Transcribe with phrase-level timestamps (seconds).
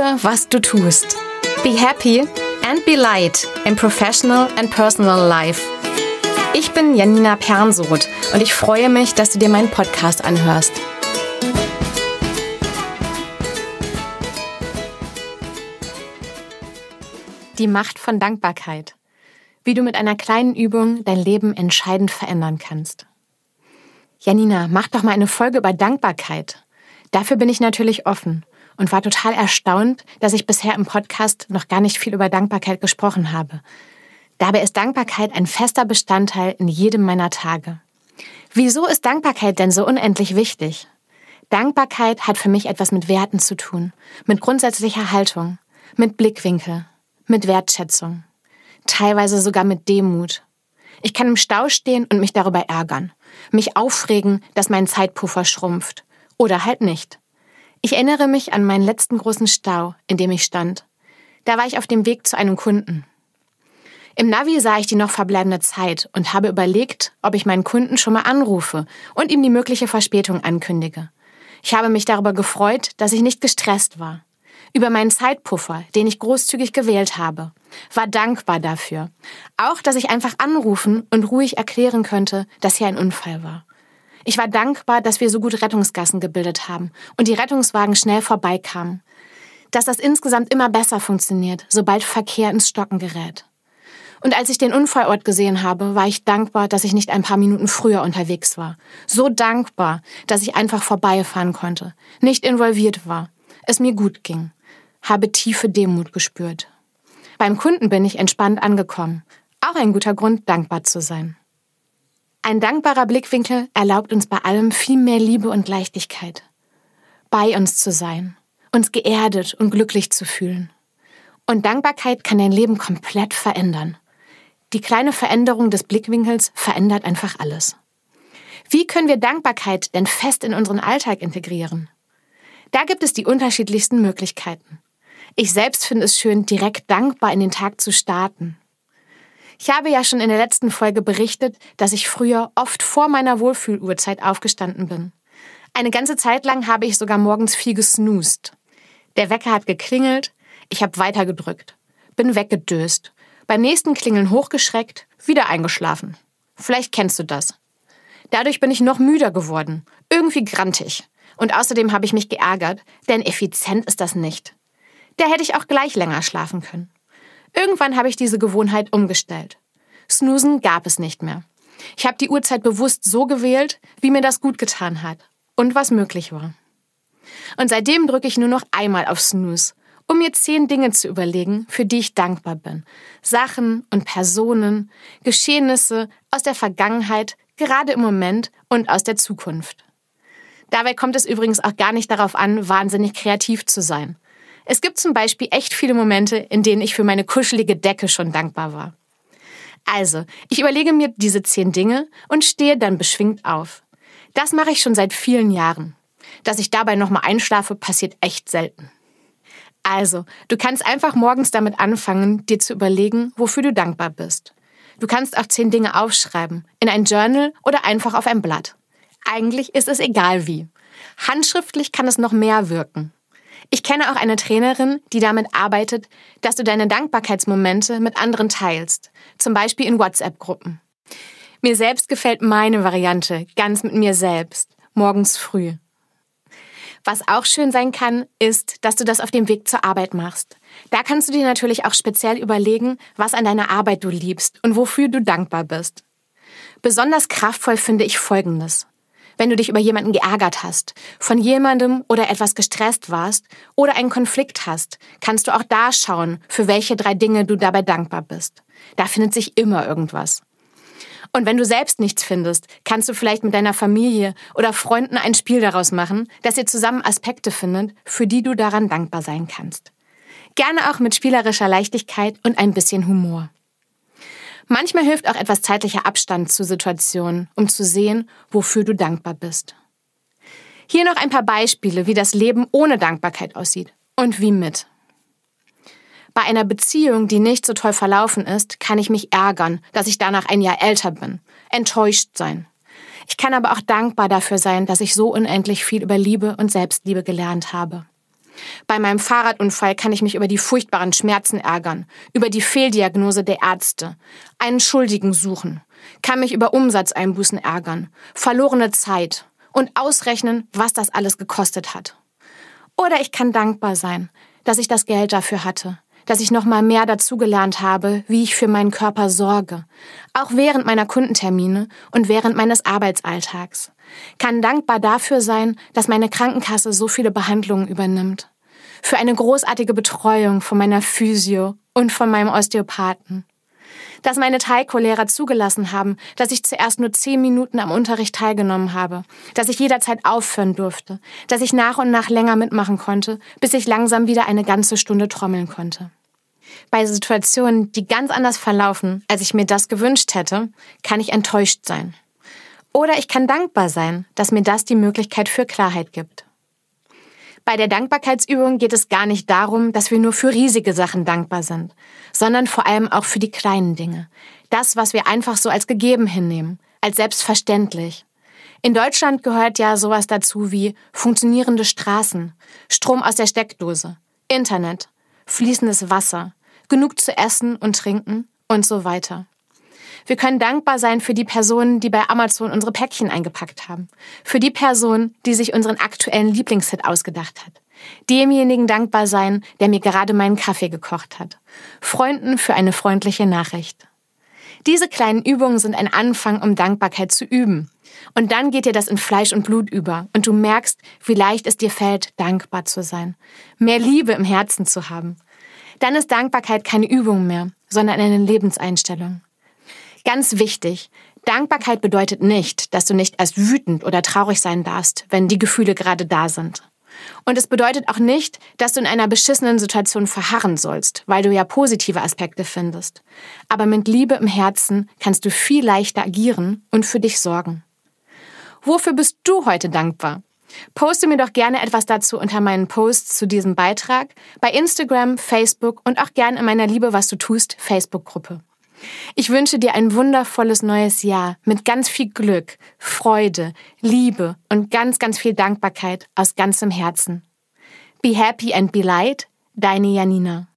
[0.00, 1.16] Liebe, was du tust.
[1.62, 2.20] Be happy
[2.66, 5.62] and be light in professional and personal life.
[6.54, 10.72] Ich bin Janina Pernsoth und ich freue mich, dass du dir meinen Podcast anhörst.
[17.58, 18.94] Die Macht von Dankbarkeit.
[19.64, 23.06] Wie du mit einer kleinen Übung dein Leben entscheidend verändern kannst.
[24.18, 26.64] Janina, mach doch mal eine Folge über Dankbarkeit.
[27.10, 28.46] Dafür bin ich natürlich offen
[28.80, 32.80] und war total erstaunt, dass ich bisher im Podcast noch gar nicht viel über Dankbarkeit
[32.80, 33.60] gesprochen habe.
[34.38, 37.78] Dabei ist Dankbarkeit ein fester Bestandteil in jedem meiner Tage.
[38.54, 40.88] Wieso ist Dankbarkeit denn so unendlich wichtig?
[41.50, 43.92] Dankbarkeit hat für mich etwas mit Werten zu tun,
[44.24, 45.58] mit grundsätzlicher Haltung,
[45.96, 46.86] mit Blickwinkel,
[47.26, 48.24] mit Wertschätzung,
[48.86, 50.42] teilweise sogar mit Demut.
[51.02, 53.12] Ich kann im Stau stehen und mich darüber ärgern,
[53.50, 56.06] mich aufregen, dass mein Zeitpuffer schrumpft
[56.38, 57.20] oder halt nicht.
[57.82, 60.84] Ich erinnere mich an meinen letzten großen Stau, in dem ich stand.
[61.44, 63.06] Da war ich auf dem Weg zu einem Kunden.
[64.16, 67.96] Im Navi sah ich die noch verbleibende Zeit und habe überlegt, ob ich meinen Kunden
[67.96, 71.08] schon mal anrufe und ihm die mögliche Verspätung ankündige.
[71.62, 74.24] Ich habe mich darüber gefreut, dass ich nicht gestresst war.
[74.74, 77.52] Über meinen Zeitpuffer, den ich großzügig gewählt habe.
[77.94, 79.10] War dankbar dafür.
[79.56, 83.64] Auch, dass ich einfach anrufen und ruhig erklären könnte, dass hier ein Unfall war.
[84.24, 89.02] Ich war dankbar, dass wir so gut Rettungsgassen gebildet haben und die Rettungswagen schnell vorbeikamen.
[89.70, 93.46] Dass das insgesamt immer besser funktioniert, sobald Verkehr ins Stocken gerät.
[94.22, 97.38] Und als ich den Unfallort gesehen habe, war ich dankbar, dass ich nicht ein paar
[97.38, 98.76] Minuten früher unterwegs war.
[99.06, 103.30] So dankbar, dass ich einfach vorbeifahren konnte, nicht involviert war,
[103.66, 104.50] es mir gut ging,
[105.02, 106.68] habe tiefe Demut gespürt.
[107.38, 109.22] Beim Kunden bin ich entspannt angekommen.
[109.62, 111.36] Auch ein guter Grund, dankbar zu sein.
[112.42, 116.42] Ein dankbarer Blickwinkel erlaubt uns bei allem viel mehr Liebe und Leichtigkeit.
[117.28, 118.36] Bei uns zu sein,
[118.72, 120.70] uns geerdet und glücklich zu fühlen.
[121.46, 123.98] Und Dankbarkeit kann dein Leben komplett verändern.
[124.72, 127.76] Die kleine Veränderung des Blickwinkels verändert einfach alles.
[128.70, 131.90] Wie können wir Dankbarkeit denn fest in unseren Alltag integrieren?
[132.70, 134.78] Da gibt es die unterschiedlichsten Möglichkeiten.
[135.36, 138.56] Ich selbst finde es schön, direkt dankbar in den Tag zu starten.
[139.62, 143.40] Ich habe ja schon in der letzten Folge berichtet, dass ich früher oft vor meiner
[143.40, 145.12] Wohlfühluhrzeit aufgestanden bin.
[145.74, 148.52] Eine ganze Zeit lang habe ich sogar morgens viel gesnoost.
[149.16, 150.32] Der Wecker hat geklingelt,
[150.70, 151.76] ich habe weitergedrückt,
[152.16, 153.12] bin weggedöst,
[153.46, 156.16] beim nächsten Klingeln hochgeschreckt, wieder eingeschlafen.
[156.56, 157.52] Vielleicht kennst du das.
[158.30, 161.06] Dadurch bin ich noch müder geworden, irgendwie grantig.
[161.36, 164.54] Und außerdem habe ich mich geärgert, denn effizient ist das nicht.
[165.18, 166.90] Da hätte ich auch gleich länger schlafen können.
[167.54, 169.58] Irgendwann habe ich diese Gewohnheit umgestellt.
[170.08, 171.42] Snoosen gab es nicht mehr.
[171.96, 175.18] Ich habe die Uhrzeit bewusst so gewählt, wie mir das gut getan hat
[175.56, 176.52] und was möglich war.
[177.56, 179.74] Und seitdem drücke ich nur noch einmal auf Snooze,
[180.06, 182.84] um mir zehn Dinge zu überlegen, für die ich dankbar bin.
[183.22, 184.90] Sachen und Personen,
[185.22, 189.84] Geschehnisse aus der Vergangenheit, gerade im Moment und aus der Zukunft.
[190.70, 194.16] Dabei kommt es übrigens auch gar nicht darauf an, wahnsinnig kreativ zu sein.
[194.64, 198.32] Es gibt zum Beispiel echt viele Momente, in denen ich für meine kuschelige Decke schon
[198.32, 198.94] dankbar war.
[199.84, 203.82] Also, ich überlege mir diese zehn Dinge und stehe dann beschwingt auf.
[204.34, 205.96] Das mache ich schon seit vielen Jahren.
[206.44, 208.90] Dass ich dabei nochmal einschlafe, passiert echt selten.
[209.82, 214.54] Also, du kannst einfach morgens damit anfangen, dir zu überlegen, wofür du dankbar bist.
[214.98, 218.76] Du kannst auch zehn Dinge aufschreiben, in ein Journal oder einfach auf ein Blatt.
[219.24, 220.68] Eigentlich ist es egal wie.
[221.16, 223.12] Handschriftlich kann es noch mehr wirken.
[223.68, 226.08] Ich kenne auch eine Trainerin, die damit arbeitet,
[226.40, 230.80] dass du deine Dankbarkeitsmomente mit anderen teilst, zum Beispiel in WhatsApp-Gruppen.
[231.60, 235.74] Mir selbst gefällt meine Variante, ganz mit mir selbst, morgens früh.
[237.04, 240.56] Was auch schön sein kann, ist, dass du das auf dem Weg zur Arbeit machst.
[240.90, 244.76] Da kannst du dir natürlich auch speziell überlegen, was an deiner Arbeit du liebst und
[244.76, 246.04] wofür du dankbar bist.
[246.82, 248.86] Besonders kraftvoll finde ich Folgendes
[249.40, 254.10] wenn du dich über jemanden geärgert hast, von jemandem oder etwas gestresst warst oder einen
[254.10, 258.62] Konflikt hast, kannst du auch da schauen, für welche drei Dinge du dabei dankbar bist.
[258.96, 260.42] Da findet sich immer irgendwas.
[261.32, 265.32] Und wenn du selbst nichts findest, kannst du vielleicht mit deiner Familie oder Freunden ein
[265.32, 269.90] Spiel daraus machen, dass ihr zusammen Aspekte findet, für die du daran dankbar sein kannst.
[270.54, 273.48] Gerne auch mit spielerischer Leichtigkeit und ein bisschen Humor.
[274.72, 279.74] Manchmal hilft auch etwas zeitlicher Abstand zu Situationen, um zu sehen, wofür du dankbar bist.
[280.86, 284.86] Hier noch ein paar Beispiele, wie das Leben ohne Dankbarkeit aussieht und wie mit.
[286.34, 290.18] Bei einer Beziehung, die nicht so toll verlaufen ist, kann ich mich ärgern, dass ich
[290.18, 291.40] danach ein Jahr älter bin,
[291.70, 292.68] enttäuscht sein.
[293.26, 296.70] Ich kann aber auch dankbar dafür sein, dass ich so unendlich viel über Liebe und
[296.70, 298.06] Selbstliebe gelernt habe.
[298.90, 303.62] Bei meinem Fahrradunfall kann ich mich über die furchtbaren Schmerzen ärgern, über die Fehldiagnose der
[303.62, 304.16] Ärzte,
[304.58, 305.80] einen Schuldigen suchen,
[306.22, 312.16] kann mich über Umsatzeinbußen ärgern, verlorene Zeit und ausrechnen, was das alles gekostet hat.
[312.96, 314.28] Oder ich kann dankbar sein,
[314.64, 318.56] dass ich das Geld dafür hatte, dass ich noch mal mehr dazugelernt habe, wie ich
[318.56, 319.84] für meinen Körper sorge,
[320.34, 323.92] auch während meiner Kundentermine und während meines Arbeitsalltags.
[324.40, 328.50] Kann dankbar dafür sein, dass meine Krankenkasse so viele Behandlungen übernimmt,
[329.02, 333.44] für eine großartige Betreuung von meiner Physio und von meinem Osteopathen
[334.22, 339.22] dass meine Taiko-Lehrer zugelassen haben, dass ich zuerst nur zehn Minuten am Unterricht teilgenommen habe,
[339.54, 343.86] dass ich jederzeit aufhören durfte, dass ich nach und nach länger mitmachen konnte, bis ich
[343.86, 346.10] langsam wieder eine ganze Stunde trommeln konnte.
[346.90, 350.68] Bei Situationen, die ganz anders verlaufen, als ich mir das gewünscht hätte,
[351.02, 352.14] kann ich enttäuscht sein.
[352.92, 356.44] Oder ich kann dankbar sein, dass mir das die Möglichkeit für Klarheit gibt.
[357.64, 361.62] Bei der Dankbarkeitsübung geht es gar nicht darum, dass wir nur für riesige Sachen dankbar
[361.62, 361.94] sind,
[362.32, 364.28] sondern vor allem auch für die kleinen Dinge.
[364.70, 368.24] Das, was wir einfach so als gegeben hinnehmen, als selbstverständlich.
[368.82, 372.54] In Deutschland gehört ja sowas dazu wie funktionierende Straßen,
[372.88, 374.16] Strom aus der Steckdose,
[374.48, 375.10] Internet,
[375.46, 376.54] fließendes Wasser,
[376.88, 379.46] genug zu essen und trinken und so weiter.
[380.26, 384.08] Wir können dankbar sein für die Personen, die bei Amazon unsere Päckchen eingepackt haben.
[384.44, 387.72] Für die Person, die sich unseren aktuellen Lieblingshit ausgedacht hat.
[388.28, 391.58] Demjenigen dankbar sein, der mir gerade meinen Kaffee gekocht hat.
[392.00, 394.06] Freunden für eine freundliche Nachricht.
[394.86, 397.90] Diese kleinen Übungen sind ein Anfang, um Dankbarkeit zu üben.
[398.34, 401.66] Und dann geht dir das in Fleisch und Blut über und du merkst, wie leicht
[401.66, 403.36] es dir fällt, dankbar zu sein,
[403.78, 405.36] mehr Liebe im Herzen zu haben.
[405.98, 409.42] Dann ist Dankbarkeit keine Übung mehr, sondern eine Lebenseinstellung.
[410.24, 411.10] Ganz wichtig,
[411.44, 415.94] Dankbarkeit bedeutet nicht, dass du nicht erst wütend oder traurig sein darfst, wenn die Gefühle
[415.94, 416.82] gerade da sind.
[417.44, 421.50] Und es bedeutet auch nicht, dass du in einer beschissenen Situation verharren sollst, weil du
[421.50, 423.22] ja positive Aspekte findest.
[423.68, 427.82] Aber mit Liebe im Herzen kannst du viel leichter agieren und für dich sorgen.
[428.82, 430.42] Wofür bist du heute dankbar?
[430.94, 434.28] Poste mir doch gerne etwas dazu unter meinen Posts zu diesem Beitrag
[434.60, 438.60] bei Instagram, Facebook und auch gerne in meiner Liebe, was du tust, Facebook-Gruppe.
[439.34, 445.18] Ich wünsche dir ein wundervolles neues Jahr mit ganz viel Glück, Freude, Liebe und ganz,
[445.18, 447.42] ganz viel Dankbarkeit aus ganzem Herzen.
[448.22, 450.69] Be happy and be light, deine Janina.